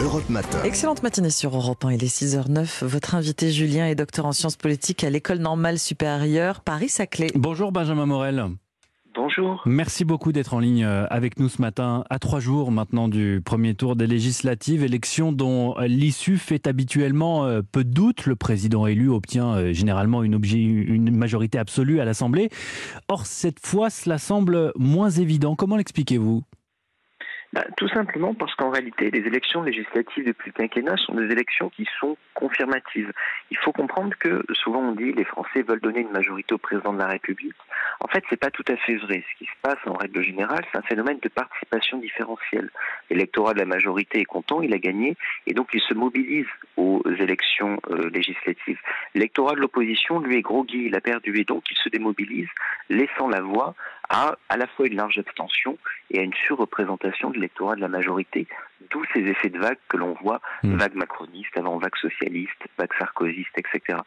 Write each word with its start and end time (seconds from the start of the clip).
Europe 0.00 0.28
Matin. 0.28 0.62
Excellente 0.64 1.02
matinée 1.02 1.30
sur 1.30 1.54
Europe 1.56 1.84
1, 1.84 1.92
il 1.92 2.04
est 2.04 2.22
6h09. 2.22 2.84
Votre 2.84 3.14
invité 3.14 3.50
Julien 3.50 3.86
est 3.86 3.94
docteur 3.94 4.26
en 4.26 4.32
sciences 4.32 4.56
politiques 4.56 5.04
à 5.04 5.10
l'École 5.10 5.38
normale 5.38 5.78
supérieure 5.78 6.60
Paris-Saclay. 6.60 7.28
Bonjour 7.34 7.72
Benjamin 7.72 8.06
Morel. 8.06 8.46
Bonjour. 9.14 9.62
Merci 9.66 10.04
beaucoup 10.04 10.32
d'être 10.32 10.54
en 10.54 10.60
ligne 10.60 10.84
euh, 10.84 11.06
avec 11.10 11.38
nous 11.38 11.48
ce 11.48 11.60
matin, 11.60 12.04
à 12.08 12.18
trois 12.18 12.40
jours 12.40 12.70
maintenant 12.70 13.08
du 13.08 13.42
premier 13.44 13.74
tour 13.74 13.94
des 13.94 14.06
législatives, 14.06 14.84
élection 14.84 15.32
dont 15.32 15.76
l'issue 15.80 16.38
fait 16.38 16.66
habituellement 16.66 17.44
euh, 17.44 17.60
peu 17.60 17.84
de 17.84 17.90
doute. 17.90 18.26
Le 18.26 18.36
président 18.36 18.86
élu 18.86 19.10
obtient 19.10 19.54
euh, 19.54 19.72
généralement 19.72 20.22
une, 20.22 20.40
une 20.42 21.14
majorité 21.14 21.58
absolue 21.58 22.00
à 22.00 22.04
l'Assemblée. 22.04 22.48
Or, 23.08 23.26
cette 23.26 23.64
fois, 23.64 23.90
cela 23.90 24.18
semble 24.18 24.72
moins 24.76 25.10
évident. 25.10 25.56
Comment 25.56 25.76
l'expliquez-vous? 25.76 26.42
Bah, 27.52 27.64
tout 27.76 27.88
simplement 27.88 28.32
parce 28.32 28.54
qu'en 28.54 28.70
réalité, 28.70 29.10
les 29.10 29.26
élections 29.26 29.62
législatives 29.62 30.24
depuis 30.24 30.50
le 30.50 30.54
quinquennat 30.54 30.96
sont 30.96 31.14
des 31.14 31.30
élections 31.30 31.68
qui 31.68 31.86
sont 32.00 32.16
confirmatives. 32.32 33.12
Il 33.50 33.58
faut 33.58 33.72
comprendre 33.72 34.14
que 34.18 34.42
souvent 34.54 34.80
on 34.80 34.92
dit 34.92 35.12
les 35.12 35.24
Français 35.24 35.62
veulent 35.62 35.80
donner 35.80 36.00
une 36.00 36.12
majorité 36.12 36.54
au 36.54 36.58
président 36.58 36.94
de 36.94 36.98
la 36.98 37.08
République. 37.08 37.54
En 38.00 38.08
fait, 38.08 38.24
c'est 38.30 38.40
pas 38.40 38.50
tout 38.50 38.64
à 38.68 38.76
fait 38.76 38.96
vrai. 38.96 39.22
Ce 39.30 39.38
qui 39.38 39.44
se 39.44 39.56
passe 39.60 39.78
en 39.86 39.92
règle 39.92 40.22
générale, 40.22 40.64
c'est 40.72 40.78
un 40.78 40.82
phénomène 40.82 41.18
de 41.22 41.28
participation 41.28 41.98
différentielle. 41.98 42.70
L'électorat 43.10 43.52
de 43.52 43.58
la 43.58 43.66
majorité 43.66 44.20
est 44.20 44.24
content, 44.24 44.62
il 44.62 44.72
a 44.72 44.78
gagné, 44.78 45.16
et 45.46 45.52
donc 45.52 45.68
il 45.74 45.80
se 45.82 45.92
mobilise 45.92 46.46
aux 46.78 47.02
élections 47.20 47.78
euh, 47.90 48.08
législatives. 48.10 48.80
L'électorat 49.14 49.54
de 49.54 49.60
l'opposition, 49.60 50.20
lui, 50.20 50.36
est 50.36 50.42
groggy, 50.42 50.86
il 50.86 50.96
a 50.96 51.02
perdu, 51.02 51.38
et 51.38 51.44
donc 51.44 51.64
il 51.70 51.76
se 51.76 51.90
démobilise, 51.90 52.48
laissant 52.88 53.28
la 53.28 53.42
voix 53.42 53.74
à 54.12 54.36
à 54.48 54.56
la 54.56 54.66
fois 54.68 54.86
une 54.86 54.96
large 54.96 55.18
abstention 55.18 55.78
et 56.10 56.20
à 56.20 56.22
une 56.22 56.34
surreprésentation 56.46 57.30
de 57.30 57.34
l'électorat 57.34 57.74
de 57.74 57.80
la 57.80 57.88
majorité, 57.88 58.46
d'où 58.90 59.02
ces 59.12 59.20
effets 59.20 59.48
de 59.48 59.58
vague 59.58 59.78
que 59.88 59.96
l'on 59.96 60.14
voit, 60.22 60.40
hmm. 60.62 60.76
vague 60.76 60.94
macroniste, 60.94 61.56
avant 61.56 61.78
vague 61.78 61.96
socialiste, 61.96 62.62
vague 62.78 62.92
sarkozyste, 62.98 63.58
etc. 63.58 63.98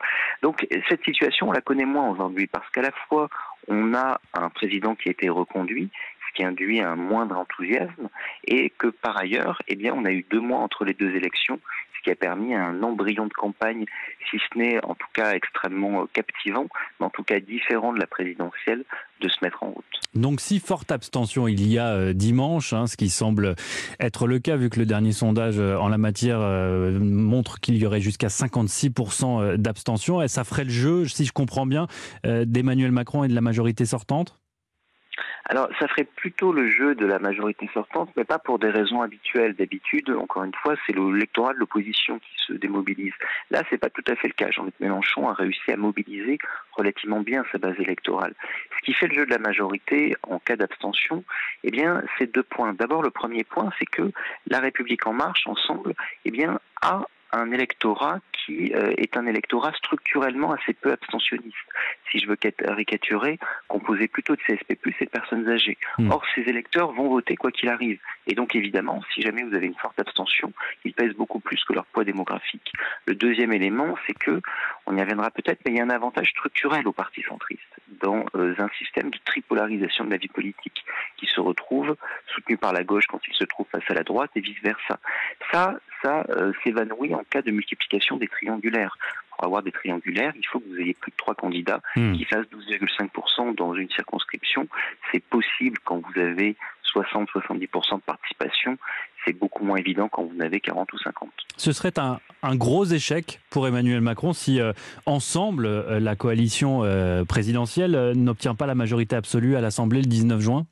Donc 0.41 0.65
cette 0.87 1.03
situation, 1.03 1.49
on 1.49 1.51
la 1.51 1.61
connaît 1.61 1.85
moins 1.85 2.09
aujourd'hui 2.09 2.47
parce 2.47 2.69
qu'à 2.69 2.81
la 2.81 2.91
fois 3.07 3.29
on 3.67 3.93
a 3.93 4.19
un 4.33 4.49
président 4.49 4.95
qui 4.95 5.09
a 5.09 5.11
été 5.11 5.29
reconduit, 5.29 5.89
ce 6.27 6.35
qui 6.35 6.43
induit 6.43 6.81
un 6.81 6.95
moindre 6.95 7.37
enthousiasme, 7.37 8.09
et 8.45 8.69
que 8.69 8.87
par 8.87 9.17
ailleurs, 9.17 9.61
eh 9.67 9.75
bien, 9.75 9.93
on 9.95 10.05
a 10.05 10.11
eu 10.11 10.25
deux 10.29 10.39
mois 10.39 10.59
entre 10.59 10.85
les 10.85 10.93
deux 10.93 11.15
élections, 11.15 11.59
qui 12.05 12.11
a 12.11 12.15
permis 12.15 12.53
un 12.53 12.83
embryon 12.83 13.25
de 13.25 13.33
campagne, 13.33 13.85
si 14.29 14.37
ce 14.37 14.57
n'est 14.57 14.77
en 14.85 14.93
tout 14.93 15.07
cas 15.13 15.33
extrêmement 15.33 16.03
euh, 16.03 16.05
captivant, 16.13 16.67
mais 16.99 17.07
en 17.07 17.09
tout 17.09 17.23
cas 17.23 17.39
différent 17.39 17.93
de 17.93 17.99
la 17.99 18.05
présidentielle, 18.05 18.83
de 19.21 19.27
se 19.27 19.37
mettre 19.41 19.63
en 19.63 19.71
route. 19.71 19.83
Donc 20.13 20.39
si 20.39 20.59
forte 20.59 20.91
abstention 20.91 21.47
il 21.47 21.67
y 21.67 21.79
a 21.79 21.87
euh, 21.87 22.13
dimanche, 22.13 22.73
hein, 22.73 22.85
ce 22.85 22.95
qui 22.95 23.09
semble 23.09 23.55
être 23.99 24.27
le 24.27 24.37
cas 24.37 24.55
vu 24.55 24.69
que 24.69 24.79
le 24.79 24.85
dernier 24.85 25.13
sondage 25.13 25.57
euh, 25.57 25.77
en 25.77 25.89
la 25.89 25.97
matière 25.97 26.39
montre 26.39 27.59
qu'il 27.59 27.75
y 27.77 27.85
aurait 27.87 28.01
jusqu'à 28.01 28.27
56% 28.27 29.57
d'abstention, 29.57 30.21
et 30.21 30.27
ça 30.27 30.43
ferait 30.43 30.65
le 30.65 30.69
jeu, 30.69 31.07
si 31.07 31.25
je 31.25 31.33
comprends 31.33 31.65
bien, 31.65 31.87
d'Emmanuel 32.23 32.91
Macron 32.91 33.23
et 33.23 33.27
de 33.27 33.33
la 33.33 33.41
majorité 33.41 33.85
sortante? 33.85 34.37
Alors, 35.47 35.69
ça 35.79 35.87
ferait 35.87 36.05
plutôt 36.05 36.51
le 36.51 36.69
jeu 36.69 36.95
de 36.95 37.05
la 37.05 37.19
majorité 37.19 37.69
sortante, 37.71 38.09
mais 38.17 38.23
pas 38.23 38.39
pour 38.39 38.57
des 38.57 38.69
raisons 38.69 39.01
habituelles. 39.01 39.53
D'habitude, 39.53 40.09
encore 40.09 40.43
une 40.43 40.55
fois, 40.55 40.73
c'est 40.85 40.95
l'électorat 40.95 41.53
de 41.53 41.59
l'opposition 41.59 42.17
qui 42.17 42.31
se 42.47 42.53
démobilise. 42.53 43.13
Là, 43.51 43.61
c'est 43.69 43.77
pas 43.77 43.91
tout 43.91 44.03
à 44.07 44.15
fait 44.15 44.27
le 44.27 44.33
cas. 44.33 44.49
Jean-Luc 44.49 44.73
Mélenchon 44.79 45.29
a 45.29 45.33
réussi 45.33 45.71
à 45.71 45.77
mobiliser 45.77 46.39
relativement 46.71 47.21
bien 47.21 47.45
sa 47.51 47.59
base 47.59 47.79
électorale. 47.79 48.33
Ce 48.79 48.85
qui 48.85 48.93
fait 48.93 49.07
le 49.07 49.13
jeu 49.13 49.25
de 49.27 49.31
la 49.31 49.37
majorité 49.37 50.15
en 50.23 50.39
cas 50.39 50.55
d'abstention, 50.55 51.23
eh 51.63 51.69
bien, 51.69 52.01
c'est 52.17 52.33
deux 52.33 52.43
points. 52.43 52.73
D'abord, 52.73 53.03
le 53.03 53.11
premier 53.11 53.43
point, 53.43 53.69
c'est 53.77 53.85
que 53.85 54.11
la 54.47 54.59
République 54.59 55.05
en 55.05 55.13
marche, 55.13 55.45
ensemble, 55.45 55.93
eh 56.25 56.31
bien, 56.31 56.59
a 56.81 57.05
un 57.31 57.51
électorat 57.51 58.19
qui 58.45 58.73
euh, 58.73 58.93
est 58.97 59.17
un 59.17 59.25
électorat 59.25 59.73
structurellement 59.73 60.53
assez 60.53 60.73
peu 60.73 60.91
abstentionniste. 60.91 61.55
Si 62.11 62.19
je 62.19 62.27
veux 62.27 62.35
caricaturer, 62.35 63.39
composé 63.67 64.07
plutôt 64.07 64.35
de 64.35 64.41
CSP+, 64.41 64.77
et 64.99 65.05
de 65.05 65.09
personnes 65.09 65.49
âgées. 65.49 65.77
Hmm. 65.97 66.11
Or, 66.11 66.23
ces 66.35 66.41
électeurs 66.41 66.91
vont 66.91 67.09
voter 67.09 67.35
quoi 67.35 67.51
qu'il 67.51 67.69
arrive. 67.69 67.99
Et 68.27 68.35
donc, 68.35 68.55
évidemment, 68.55 69.01
si 69.13 69.21
jamais 69.21 69.43
vous 69.43 69.55
avez 69.55 69.67
une 69.67 69.75
forte 69.75 69.99
abstention, 69.99 70.53
ils 70.83 70.93
pèsent 70.93 71.15
beaucoup 71.15 71.39
plus 71.39 71.63
que 71.63 71.73
leur 71.73 71.85
poids 71.85 72.03
démographique. 72.03 72.71
Le 73.05 73.15
deuxième 73.15 73.53
élément, 73.53 73.95
c'est 74.05 74.13
que, 74.13 74.41
on 74.87 74.97
y 74.97 75.01
reviendra 75.01 75.31
peut-être, 75.31 75.59
mais 75.65 75.71
il 75.71 75.77
y 75.77 75.81
a 75.81 75.83
un 75.83 75.89
avantage 75.89 76.29
structurel 76.29 76.87
au 76.87 76.91
parti 76.91 77.21
centriste 77.23 77.61
dans 78.01 78.25
euh, 78.35 78.55
un 78.57 78.69
système 78.77 79.09
de 79.09 79.17
tripolarisation 79.25 80.05
de 80.05 80.11
la 80.11 80.17
vie 80.17 80.27
politique 80.27 80.85
qui 81.17 81.25
se 81.27 81.39
retrouve 81.39 81.95
soutenu 82.33 82.57
par 82.57 82.73
la 82.73 82.83
gauche 82.83 83.07
quand 83.07 83.19
il 83.27 83.33
se 83.33 83.45
trouve 83.45 83.65
face 83.71 83.83
à 83.89 83.93
la 83.93 84.03
droite 84.03 84.31
et 84.35 84.41
vice-versa. 84.41 84.99
Ça, 85.51 85.75
ça 86.03 86.25
euh, 86.29 86.53
s'évanouit 86.63 87.15
en 87.15 87.23
cas 87.29 87.41
de 87.41 87.51
multiplication 87.51 88.17
des 88.17 88.27
triangulaires. 88.27 88.97
Pour 89.31 89.45
avoir 89.45 89.63
des 89.63 89.71
triangulaires, 89.71 90.33
il 90.35 90.45
faut 90.47 90.59
que 90.59 90.67
vous 90.67 90.79
ayez 90.79 90.93
plus 90.93 91.11
de 91.11 91.17
trois 91.17 91.35
candidats 91.35 91.81
hmm. 91.95 92.13
qui 92.13 92.25
fassent 92.25 92.47
12,5% 92.47 93.55
dans 93.55 93.73
une 93.73 93.89
circonscription. 93.89 94.67
C'est 95.11 95.23
possible 95.23 95.77
quand 95.83 95.97
vous 95.97 96.19
avez 96.19 96.55
60-70% 96.93 97.95
de 97.95 98.01
participation. 98.01 98.77
C'est 99.25 99.33
beaucoup 99.33 99.63
moins 99.63 99.77
évident 99.77 100.07
quand 100.07 100.23
vous 100.23 100.35
en 100.37 100.41
avez 100.41 100.59
40 100.59 100.91
ou 100.93 100.97
50. 100.99 101.29
Ce 101.57 101.71
serait 101.71 101.93
un, 101.99 102.19
gros 102.55 102.85
échec 102.85 103.39
pour 103.49 103.67
Emmanuel 103.67 104.01
Macron 104.01 104.33
si 104.33 104.61
euh, 104.61 104.73
ensemble 105.05 105.65
euh, 105.65 105.99
la 105.99 106.15
coalition 106.15 106.83
présidentielle 107.27 108.13
n'obtient 108.15 108.55
pas 108.55 108.67
la 108.67 108.75
majorité 108.75 109.15
absolue 109.15 109.55
à 109.55 109.61
l'Assemblée 109.61 110.01
le 110.01 110.07
19 110.07 110.39
juin? 110.39 110.65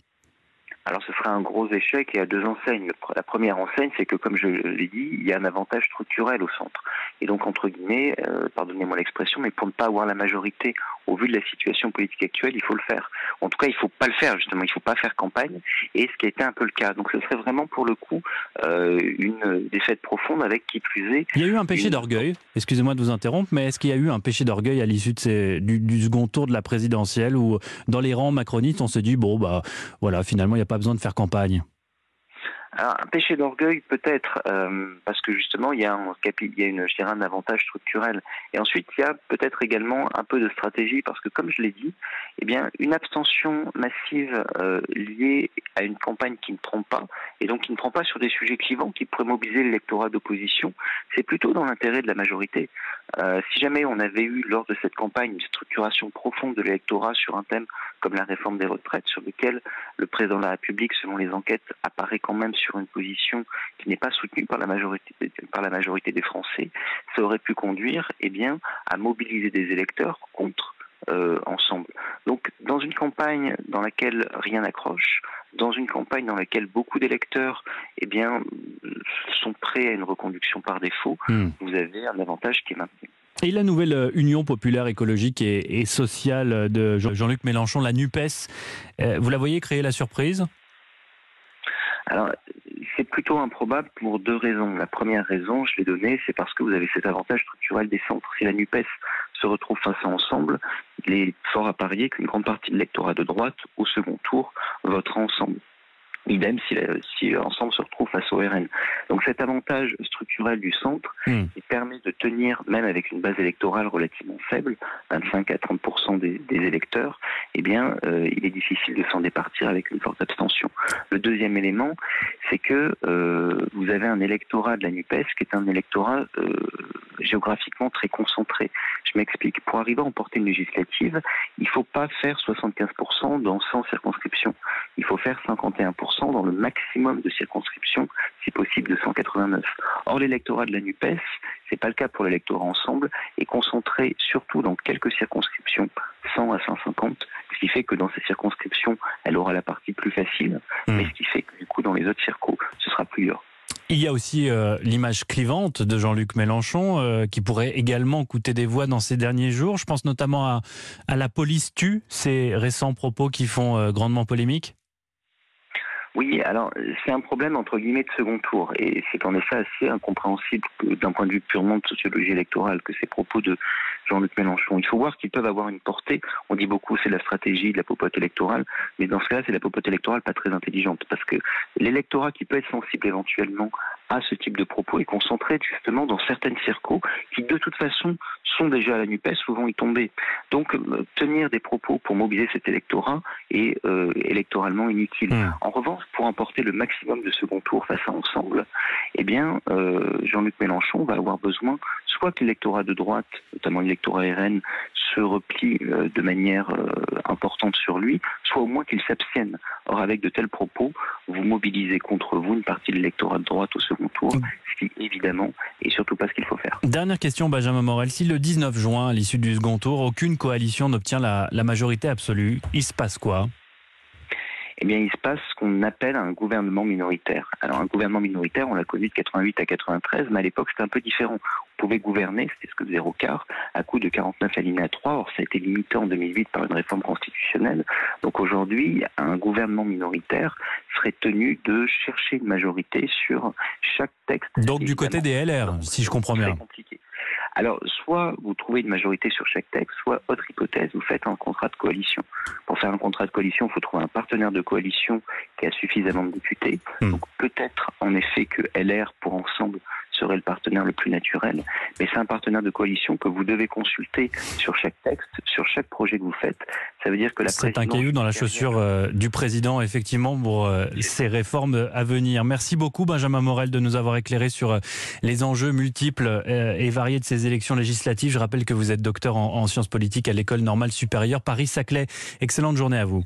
Alors 0.86 1.02
ce 1.04 1.14
sera 1.14 1.30
un 1.30 1.42
gros 1.42 1.72
échec 1.72 2.10
et 2.14 2.20
à 2.20 2.26
deux 2.26 2.44
enseignes. 2.44 2.90
La 3.16 3.24
première 3.24 3.58
enseigne, 3.58 3.92
c'est 3.96 4.06
que 4.06 4.18
comme 4.18 4.36
je 4.36 4.48
l'ai 4.48 4.88
dit, 4.88 5.10
il 5.14 5.24
y 5.26 5.32
a 5.32 5.38
un 5.38 5.46
avantage 5.46 5.86
structurel 5.86 6.44
au 6.44 6.50
centre. 6.50 6.84
Et 7.22 7.26
donc 7.26 7.48
entre 7.48 7.70
guillemets, 7.70 8.16
euh, 8.28 8.50
pardonnez-moi 8.54 8.98
l'expression, 8.98 9.40
mais 9.40 9.52
pour 9.52 9.68
ne 9.68 9.72
pas 9.72 9.86
avoir 9.86 10.06
la 10.06 10.14
majorité 10.14 10.74
au 11.08 11.18
vu 11.18 11.28
de 11.28 11.34
la 11.34 11.46
situation 11.46 11.92
politique 11.92 12.24
actuelle, 12.24 12.54
il 12.56 12.64
faut 12.64 12.76
le 12.76 12.82
faire. 12.88 13.10
En 13.42 13.50
tout 13.50 13.58
cas, 13.58 13.68
il 13.68 13.74
ne 13.74 13.78
faut 13.78 13.92
pas 14.00 14.08
le 14.08 14.14
faire 14.14 14.36
justement. 14.38 14.62
Il 14.62 14.68
ne 14.68 14.72
faut 14.72 14.80
pas 14.80 14.96
faire 14.96 15.16
campagne. 15.16 15.60
Et 15.96 16.10
ce 16.12 16.18
qui 16.18 16.26
a 16.26 16.30
été 16.30 16.44
un 16.44 16.52
peu 16.52 16.66
le 16.66 16.72
cas. 16.72 16.94
Donc 16.94 17.10
ce 17.12 17.20
serait 17.22 17.36
vraiment 17.36 17.68
pour 17.68 17.86
le 17.86 17.96
coup 17.96 18.22
euh, 18.66 19.00
une 19.18 19.68
défaite 19.72 20.02
profonde 20.02 20.44
avec 20.44 20.66
qui 20.68 20.80
plus 20.80 21.18
est. 21.18 21.28
Il 21.36 21.42
y 21.42 21.46
a 21.46 21.48
eu 21.48 21.58
un 21.58 21.66
péché 21.66 21.90
d'orgueil. 21.90 22.34
Excusez-moi 22.56 22.96
de 22.96 23.02
vous 23.02 23.10
interrompre, 23.10 23.50
mais 23.52 23.68
est-ce 23.68 23.80
qu'il 23.80 23.90
y 23.90 23.94
a 23.94 23.98
eu 23.98 24.10
un 24.10 24.20
péché 24.20 24.46
d'orgueil 24.46 24.82
à 24.82 24.86
l'issue 24.86 25.14
du, 25.14 25.80
du, 25.80 26.02
second 26.02 26.28
tour 26.28 26.48
de 26.48 26.54
la 26.54 26.62
présidentielle 26.62 27.36
où 27.36 27.60
dans 27.88 28.00
les 28.00 28.14
rangs 28.14 28.32
macronistes 28.32 28.82
on 28.82 28.88
se 28.88 29.00
dit 29.00 29.16
bon 29.16 29.38
bah 29.38 29.62
voilà 30.02 30.24
finalement 30.24 30.56
il 30.56 30.60
n'y 30.60 30.64
a 30.64 30.66
pas 30.66 30.78
besoin 30.78 30.96
de 30.96 31.00
faire 31.00 31.14
campagne? 31.14 31.64
Alors, 32.76 32.96
un 33.00 33.08
péché 33.08 33.36
d'orgueil 33.36 33.82
peut-être, 33.82 34.40
euh, 34.48 34.96
parce 35.06 35.22
que 35.22 35.32
justement 35.32 35.74
il 35.74 35.82
y 35.82 35.86
a 35.86 35.94
un 35.94 36.14
il 36.42 36.60
y 36.60 36.64
a 36.64 36.68
une, 36.68 36.88
je 36.88 36.96
dirais, 36.96 37.12
un 37.12 37.22
avantage 37.22 37.62
structurel. 37.62 38.22
Et 38.54 38.60
ensuite 38.60 38.88
il 38.98 39.02
y 39.02 39.04
a 39.04 39.14
peut-être 39.28 39.62
également 39.62 40.10
un 40.18 40.24
peu 40.24 40.40
de 40.40 40.50
stratégie, 40.50 41.02
parce 41.02 41.20
que 41.20 41.30
comme 41.30 41.50
je 41.52 41.62
l'ai 41.62 41.72
dit, 41.72 41.94
eh 42.40 42.46
bien 42.46 42.70
une 42.80 42.94
abstention 42.94 43.72
massive 43.76 44.44
euh, 44.60 44.82
liée 44.90 45.52
à 45.76 45.84
une 45.84 45.98
campagne 45.98 46.36
qui 46.42 46.52
ne 46.52 46.58
trompe 46.58 46.88
pas, 46.90 47.04
et 47.40 47.46
donc 47.46 47.62
qui 47.62 47.72
ne 47.72 47.78
prend 47.78 47.92
pas 47.92 48.04
sur 48.04 48.20
des 48.20 48.30
sujets 48.30 48.58
clivants 48.58 48.92
qui 48.92 49.06
pourraient 49.06 49.24
mobiliser 49.24 49.64
l'électorat 49.64 50.10
d'opposition, 50.10 50.74
c'est 51.16 51.24
plutôt 51.24 51.54
dans 51.54 51.66
l'intérêt 51.66 52.02
de 52.02 52.08
la 52.08 52.16
majorité. 52.16 52.70
Euh, 53.20 53.42
si 53.52 53.60
jamais 53.60 53.86
on 53.86 54.00
avait 54.00 54.24
eu 54.24 54.44
lors 54.48 54.66
de 54.66 54.76
cette 54.82 54.96
campagne 54.96 55.34
une 55.34 55.42
structuration 55.42 56.10
profonde 56.10 56.56
de 56.56 56.62
l'électorat 56.62 57.14
sur 57.14 57.38
un 57.38 57.44
thème 57.44 57.66
comme 58.00 58.16
la 58.16 58.24
réforme 58.24 58.58
des 58.58 58.66
retraites, 58.66 59.08
sur 59.08 59.22
lequel 59.22 59.62
le 59.98 60.08
président 60.08 60.38
de 60.38 60.44
la 60.44 60.52
République, 60.52 60.94
selon 60.94 61.18
les 61.18 61.30
enquêtes, 61.30 61.74
apparaît 61.84 62.20
quand 62.20 62.34
même 62.34 62.54
sur 62.56 62.80
une 62.80 62.88
position 62.88 63.46
qui 63.78 63.90
n'est 63.90 63.98
pas 63.98 64.12
soutenue 64.12 64.46
par 64.46 64.58
la 64.58 64.68
majorité, 64.68 66.12
des 66.12 66.22
Français, 66.22 66.70
ça 67.16 67.22
aurait 67.22 67.40
pu 67.40 67.54
conduire 67.54 68.12
eh 68.20 68.30
bien, 68.30 68.60
à 68.88 68.98
mobiliser 68.98 69.52
des 69.52 69.72
électeurs 69.72 70.20
contre 70.34 70.76
euh, 71.10 71.40
ensemble. 71.46 71.88
Donc, 72.26 72.50
dans 72.62 72.80
une 72.80 72.94
campagne 72.94 73.56
dans 73.68 73.82
laquelle 73.82 74.28
rien 74.34 74.62
n'accroche, 74.62 75.22
dans 75.58 75.72
une 75.72 75.88
campagne 75.88 76.26
dans 76.26 76.36
laquelle 76.36 76.66
beaucoup 76.66 77.00
d'électeurs, 77.00 77.64
eh 77.98 78.06
bien, 78.06 78.42
sont 79.42 79.54
prêts 79.54 79.88
à 79.88 79.92
une 79.92 80.04
reconduction 80.04 80.62
par 80.62 80.80
défaut, 80.80 81.18
hmm. 81.28 81.50
vous 81.62 81.76
avez 81.76 82.08
un 82.08 82.20
avantage 82.20 82.64
qui 82.66 82.74
est 82.74 82.78
maintenu. 82.78 83.10
Et 83.42 83.52
la 83.52 83.64
nouvelle 83.64 83.94
euh, 83.94 84.12
Union 84.14 84.46
populaire 84.46 84.88
écologique 84.88 85.42
et, 85.42 85.86
sociale 85.86 86.70
de 86.70 86.98
Jean-Luc 86.98 87.44
Mélenchon, 87.44 87.82
la 87.82 87.92
NUPES, 87.92 88.48
euh, 89.02 89.18
vous 89.20 89.30
la 89.30 89.38
voyez 89.38 89.60
créer 89.60 89.82
la 89.82 89.92
surprise? 89.92 90.46
Alors, 92.06 92.30
c'est 92.96 93.04
plutôt 93.06 93.40
improbable 93.40 93.90
pour 93.96 94.20
deux 94.20 94.36
raisons. 94.36 94.76
La 94.76 94.88
première 94.88 95.26
raison, 95.26 95.66
je 95.66 95.74
l'ai 95.78 95.84
donnée, 95.84 96.20
c'est 96.26 96.34
parce 96.34 96.54
que 96.54 96.64
vous 96.64 96.72
avez 96.72 96.90
cet 96.94 97.06
avantage 97.06 97.42
structurel 97.42 97.90
des 97.90 98.02
centres. 98.08 98.30
Si 98.38 98.44
la 98.44 98.54
NUPES 98.54 98.86
se 99.44 99.48
retrouve 99.48 99.78
face 99.84 99.98
à 100.04 100.08
ensemble, 100.08 100.60
il 101.06 101.14
est 101.14 101.34
fort 101.52 101.68
à 101.68 101.74
parier 101.74 102.10
qu'une 102.10 102.26
grande 102.26 102.46
partie 102.46 102.72
de 102.72 102.76
l'électorat 102.76 103.14
de 103.14 103.24
droite, 103.24 103.58
au 103.78 103.86
second 103.86 104.18
tour, 104.24 104.54
votera 104.84 105.20
ensemble. 105.20 105.60
Idem 106.26 106.58
si, 106.70 106.78
si 107.20 107.30
l'ensemble 107.32 107.74
se 107.74 107.82
retrouve 107.82 108.08
face 108.08 108.32
au 108.32 108.38
RN. 108.38 108.70
Donc 109.10 109.24
cet 109.24 109.42
avantage 109.42 109.94
structurel 110.02 110.62
du 110.62 110.72
centre, 110.72 111.14
qui 111.26 111.62
permet 111.68 112.00
de 112.06 112.12
tenir, 112.12 112.64
même 112.66 112.86
avec 112.86 113.12
une 113.12 113.20
base 113.20 113.38
électorale 113.38 113.88
relativement 113.88 114.38
faible, 114.50 114.78
25 115.12 115.52
à 115.52 115.58
30 115.58 116.20
des, 116.22 116.40
des, 116.40 116.56
électeurs, 116.56 117.20
eh 117.56 117.62
bien, 117.62 117.98
euh, 118.06 118.30
il 118.32 118.46
est 118.46 118.52
difficile 118.52 118.96
de 118.96 119.04
s'en 119.12 119.20
départir 119.20 119.68
avec 119.68 119.92
une 119.92 120.00
forte 120.00 120.22
abstention. 120.22 120.70
Le 121.10 121.20
deuxième 121.20 121.58
élément, 121.58 121.92
c'est 122.50 122.58
que 122.58 122.96
euh, 123.06 123.66
vous 123.74 123.90
avez 123.90 124.08
un 124.08 124.22
électorat 124.22 124.78
de 124.78 124.84
la 124.84 124.92
NUPES 124.92 125.26
qui 125.38 125.44
est 125.44 125.56
un 125.56 125.68
électorat 125.68 126.26
euh, 126.38 126.54
géographiquement 127.20 127.90
très 127.90 128.08
concentré. 128.08 128.72
Je 129.14 129.20
m'explique. 129.20 129.62
Pour 129.62 129.80
arriver 129.80 130.02
à 130.02 130.06
emporter 130.06 130.40
une 130.40 130.46
législative, 130.46 131.22
il 131.58 131.66
ne 131.66 131.70
faut 131.70 131.84
pas 131.84 132.08
faire 132.22 132.38
75% 132.40 133.42
dans 133.42 133.60
100 133.60 133.84
circonscriptions. 133.90 134.56
Il 134.98 135.06
faut 135.06 135.18
faire 135.18 135.40
51% 135.48 136.32
dans 136.32 136.44
le 136.44 136.52
maximum 136.52 137.22
de 137.22 137.30
circonscriptions, 137.30 138.08
si 138.44 138.52
possible 138.52 138.92
de 138.92 138.98
189. 138.98 139.64
Or, 140.06 140.20
l'électorat 140.20 140.66
de 140.66 140.72
la 140.72 140.82
NUPES, 140.82 141.20
c'est 141.70 141.78
pas 141.78 141.88
le 141.88 141.94
cas 141.94 142.08
pour 142.08 142.26
l'électorat 142.26 142.66
ensemble, 142.66 143.10
est 143.38 143.46
concentré 143.46 144.16
surtout 144.18 144.62
dans 144.62 144.76
quelques 144.76 145.12
circonscriptions, 145.14 145.90
100 146.36 146.52
à 146.54 146.60
150, 146.60 147.28
ce 147.54 147.60
qui 147.60 147.68
fait 147.68 147.84
que 147.84 147.96
dans 147.96 148.10
ces 148.10 148.22
circonscriptions, 148.22 148.98
elle 149.24 149.38
aura 149.38 149.54
la 149.54 149.62
partie 149.62 149.94
plus 149.94 150.12
facile, 150.12 150.60
hmm. 150.88 150.96
mais 150.96 151.06
ce 151.06 151.14
qui 151.14 151.24
fait 151.26 151.44
que 151.44 151.56
du 151.58 151.68
coup, 151.68 151.82
dans 151.82 151.94
les 151.94 152.08
autres 152.08 152.24
circos, 152.24 152.58
ce 152.80 152.90
sera 152.90 153.06
plus 153.06 153.26
dur. 153.26 153.44
Il 153.90 153.98
y 153.98 154.08
a 154.08 154.14
aussi 154.14 154.50
euh, 154.50 154.78
l'image 154.82 155.26
clivante 155.26 155.82
de 155.82 156.00
Jean-Luc 156.00 156.36
Mélenchon 156.36 157.00
euh, 157.00 157.26
qui 157.28 157.42
pourrait 157.42 157.78
également 157.78 158.26
coûter 158.26 158.54
des 158.54 158.66
voix 158.66 158.88
dans 158.88 159.00
ces 159.00 159.18
derniers 159.18 159.52
jours. 159.52 159.78
Je 159.78 159.84
pense 159.84 160.06
notamment 160.06 160.48
à, 160.48 160.62
à 161.08 161.16
la 161.16 161.30
police 161.30 161.74
tue, 161.76 162.04
ces 162.08 162.56
récents 162.56 162.94
propos 162.94 163.30
qui 163.30 163.46
font 163.46 163.78
euh, 163.78 163.92
grandement 163.92 164.26
polémique. 164.26 164.76
Oui, 166.16 166.44
alors 166.44 166.72
c'est 167.04 167.12
un 167.12 167.22
problème 167.22 167.56
entre 167.56 167.80
guillemets 167.80 168.04
de 168.04 168.12
second 168.16 168.38
tour 168.38 168.72
et 168.78 169.04
c'est 169.12 169.26
en 169.26 169.34
effet 169.34 169.56
assez 169.56 169.90
incompréhensible 169.90 170.68
d'un 170.84 171.12
point 171.12 171.26
de 171.26 171.32
vue 171.32 171.42
purement 171.42 171.78
de 171.78 171.88
sociologie 171.88 172.32
électorale 172.32 172.84
que 172.84 172.94
ces 173.00 173.08
propos 173.08 173.42
de 173.42 173.58
Jean-Luc 174.06 174.38
Mélenchon. 174.38 174.78
Il 174.78 174.86
faut 174.86 175.00
voir 175.00 175.18
qu'ils 175.18 175.32
peuvent 175.32 175.48
avoir 175.48 175.70
une 175.70 175.80
portée. 175.80 176.22
On 176.50 176.56
dit 176.56 176.68
beaucoup 176.68 176.98
c'est 176.98 177.10
la 177.10 177.20
stratégie 177.20 177.72
de 177.72 177.78
la 177.78 177.84
popote 177.84 178.16
électorale, 178.16 178.64
mais 179.00 179.08
dans 179.08 179.20
ce 179.22 179.28
cas-là 179.30 179.42
c'est 179.48 179.52
la 179.52 179.60
popote 179.60 179.88
électorale 179.88 180.22
pas 180.22 180.34
très 180.34 180.52
intelligente 180.52 181.04
parce 181.10 181.24
que 181.24 181.38
l'électorat 181.78 182.32
qui 182.32 182.46
peut 182.46 182.58
être 182.58 182.70
sensible 182.70 183.08
éventuellement 183.08 183.72
à 184.14 184.22
ce 184.22 184.36
type 184.36 184.58
de 184.58 184.64
propos 184.64 185.00
est 185.00 185.06
concentré 185.06 185.58
justement 185.72 186.06
dans 186.06 186.20
certaines 186.28 186.58
circos 186.64 187.02
qui 187.34 187.42
de 187.44 187.58
toute 187.58 187.76
façon 187.76 188.16
sont 188.58 188.68
déjà 188.68 188.94
à 188.94 188.98
la 189.00 189.06
NUPES, 189.08 189.34
souvent 189.44 189.68
y 189.68 189.74
tomber. 189.74 190.12
Donc 190.52 190.76
euh, 190.76 191.06
tenir 191.16 191.50
des 191.50 191.60
propos 191.60 191.98
pour 191.98 192.16
mobiliser 192.16 192.48
cet 192.54 192.68
électorat 192.68 193.22
est 193.50 193.84
euh, 193.86 194.12
électoralement 194.16 194.90
inutile. 194.90 195.34
Hmm. 195.34 195.54
En 195.62 195.72
revanche, 195.72 196.04
pour 196.14 196.26
emporter 196.26 196.62
le 196.62 196.72
maximum 196.72 197.24
de 197.24 197.32
second 197.32 197.62
tour 197.62 197.86
face 197.88 198.02
à 198.08 198.12
Ensemble, 198.12 198.66
eh 199.16 199.24
bien, 199.24 199.60
euh, 199.72 200.20
Jean-Luc 200.24 200.54
Mélenchon 200.60 201.04
va 201.06 201.16
avoir 201.16 201.40
besoin 201.40 201.80
soit 202.06 202.32
que 202.32 202.42
l'électorat 202.42 202.84
de 202.84 202.94
droite, 202.94 203.26
notamment 203.54 203.80
l'électorat 203.80 204.22
RN, 204.22 204.62
se 205.14 205.22
replie 205.22 205.78
euh, 205.82 206.10
de 206.14 206.22
manière 206.22 206.70
euh, 206.70 206.90
importante 207.26 207.76
sur 207.76 208.00
lui, 208.00 208.22
soit 208.44 208.62
au 208.62 208.68
moins 208.68 208.84
qu'il 208.84 209.02
s'abstienne. 209.08 209.58
Or, 209.86 210.00
avec 210.00 210.22
de 210.22 210.30
tels 210.30 210.48
propos, 210.48 210.92
vous 211.28 211.44
mobilisez 211.44 212.00
contre 212.00 212.38
vous 212.38 212.54
une 212.54 212.64
partie 212.64 212.92
de 212.92 212.98
l'électorat 212.98 213.38
de 213.38 213.44
droite 213.44 213.76
au 213.76 213.80
second 213.80 214.10
tour, 214.10 214.32
ce 214.32 214.86
qui, 214.86 214.92
évidemment, 214.98 215.54
est 215.82 215.90
surtout 215.90 216.16
pas 216.16 216.28
ce 216.28 216.34
qu'il 216.34 216.46
faut 216.46 216.58
faire. 216.58 216.80
Dernière 216.84 217.20
question, 217.20 217.50
Benjamin 217.50 217.82
Morel. 217.82 218.10
Si 218.10 218.24
le 218.24 218.40
19 218.40 218.78
juin, 218.78 219.10
à 219.10 219.14
l'issue 219.14 219.38
du 219.38 219.56
second 219.56 219.78
tour, 219.78 220.02
aucune 220.02 220.38
coalition 220.38 220.90
n'obtient 220.90 221.20
la 221.20 221.64
majorité 221.64 222.08
absolue, 222.08 222.62
il 222.74 222.84
se 222.84 222.94
passe 222.94 223.18
quoi? 223.18 223.48
Eh 224.84 224.86
bien, 224.86 224.98
il 224.98 225.10
se 225.12 225.18
passe 225.18 225.40
ce 225.50 225.56
qu'on 225.56 225.82
appelle 225.82 226.18
un 226.18 226.34
gouvernement 226.34 226.84
minoritaire. 226.84 227.50
Alors, 227.62 227.80
un 227.80 227.86
gouvernement 227.86 228.20
minoritaire, 228.20 228.68
on 228.68 228.74
l'a 228.74 228.84
connu 228.84 229.08
de 229.08 229.14
88 229.14 229.62
à 229.62 229.66
93, 229.66 230.28
mais 230.30 230.40
à 230.40 230.42
l'époque, 230.42 230.68
c'était 230.72 230.84
un 230.84 230.90
peu 230.90 231.00
différent. 231.00 231.36
On 231.36 231.78
pouvait 231.78 232.00
gouverner, 232.00 232.50
c'était 232.56 232.70
ce 232.70 232.76
que 232.76 232.84
faisait 232.84 233.00
Rocard, 233.00 233.48
à 233.76 233.84
coup 233.84 234.02
de 234.02 234.10
49 234.10 234.52
alinéa 234.58 234.90
3. 234.90 235.14
Or, 235.14 235.30
ça 235.30 235.36
a 235.40 235.44
été 235.44 235.60
limité 235.60 235.96
en 235.96 236.06
2008 236.06 236.50
par 236.50 236.66
une 236.66 236.74
réforme 236.74 237.02
constitutionnelle. 237.02 237.86
Donc, 238.24 238.42
aujourd'hui, 238.42 239.06
un 239.18 239.38
gouvernement 239.38 239.86
minoritaire 239.86 240.58
serait 240.98 241.16
tenu 241.18 241.58
de 241.64 241.88
chercher 241.88 242.36
une 242.40 242.48
majorité 242.48 243.10
sur 243.26 243.54
chaque 243.98 244.12
texte. 244.28 244.52
Donc, 244.58 244.82
du 244.82 244.98
côté 244.98 245.22
des 245.22 245.46
LR, 245.46 245.78
si 245.82 246.04
je 246.04 246.10
comprends 246.10 246.34
bien. 246.34 246.58
compliqué. 246.58 247.00
Alors, 247.56 247.80
soit 247.86 248.34
vous 248.42 248.54
trouvez 248.54 248.82
une 248.82 248.88
majorité 248.88 249.30
sur 249.30 249.46
chaque 249.48 249.70
texte, 249.72 249.96
soit, 250.02 250.22
autre 250.28 250.44
hypothèse, 250.50 250.90
vous 250.94 251.02
faites 251.02 251.28
un 251.28 251.36
contrat 251.36 251.68
de 251.68 251.76
coalition. 251.76 252.24
Pour 252.66 252.80
faire 252.80 252.92
un 252.92 252.98
contrat 252.98 253.26
de 253.26 253.32
coalition, 253.32 253.68
il 253.68 253.72
faut 253.74 253.80
trouver 253.80 254.04
un 254.04 254.08
partenaire 254.08 254.52
de 254.52 254.62
coalition 254.62 255.22
qui 255.58 255.68
a 255.68 255.72
suffisamment 255.72 256.24
de 256.24 256.32
députés. 256.32 256.80
Hmm. 257.02 257.12
Donc, 257.12 257.22
peut-être, 257.38 257.92
en 258.00 258.16
effet, 258.16 258.46
que 258.46 258.64
LR, 258.76 259.14
pour 259.20 259.36
ensemble, 259.36 259.80
serait 260.14 260.36
le 260.36 260.42
partenaire 260.42 260.86
le 260.86 260.92
plus 260.92 261.12
naturel. 261.12 261.64
Mais 262.00 262.08
c'est 262.12 262.20
un 262.20 262.26
partenaire 262.26 262.62
de 262.62 262.70
coalition 262.70 263.18
que 263.18 263.28
vous 263.28 263.44
devez 263.44 263.68
consulter 263.68 264.32
sur 264.58 264.76
chaque 264.76 264.96
texte, 265.04 265.30
sur 265.46 265.66
chaque 265.68 265.88
projet 265.88 266.18
que 266.18 266.24
vous 266.24 266.36
faites. 266.42 266.58
Ça 267.04 267.10
veut 267.10 267.18
dire 267.18 267.34
que 267.34 267.44
la 267.44 267.50
C'est 267.50 267.78
un 267.78 267.86
caillou 267.86 268.12
dans 268.12 268.24
la 268.24 268.32
chaussure 268.32 268.78
euh, 268.78 269.08
du 269.12 269.30
président, 269.30 269.82
effectivement, 269.82 270.38
pour 270.38 270.66
euh, 270.66 270.86
ces 271.00 271.28
réformes 271.28 271.90
à 271.94 272.04
venir. 272.04 272.44
Merci 272.44 272.76
beaucoup, 272.76 273.06
Benjamin 273.06 273.42
Morel, 273.42 273.72
de 273.72 273.80
nous 273.80 273.96
avoir 273.96 274.16
éclairé 274.16 274.50
sur 274.50 274.72
euh, 274.72 274.80
les 275.22 275.44
enjeux 275.44 275.72
multiples 275.72 276.44
et 276.46 276.90
variés 276.90 277.20
de 277.20 277.26
ces 277.26 277.48
élections 277.48 277.76
législatives. 277.76 278.32
Je 278.32 278.40
rappelle 278.40 278.66
que 278.66 278.74
vous 278.74 278.92
êtes 278.92 279.02
docteur 279.02 279.38
en, 279.38 279.56
en 279.56 279.68
sciences 279.68 279.88
politiques 279.88 280.28
à 280.28 280.34
l'École 280.34 280.62
normale 280.62 280.92
supérieure 280.92 281.42
Paris-Saclay. 281.42 282.08
Excellente 282.42 282.78
journée 282.78 282.98
à 282.98 283.06
vous. 283.06 283.24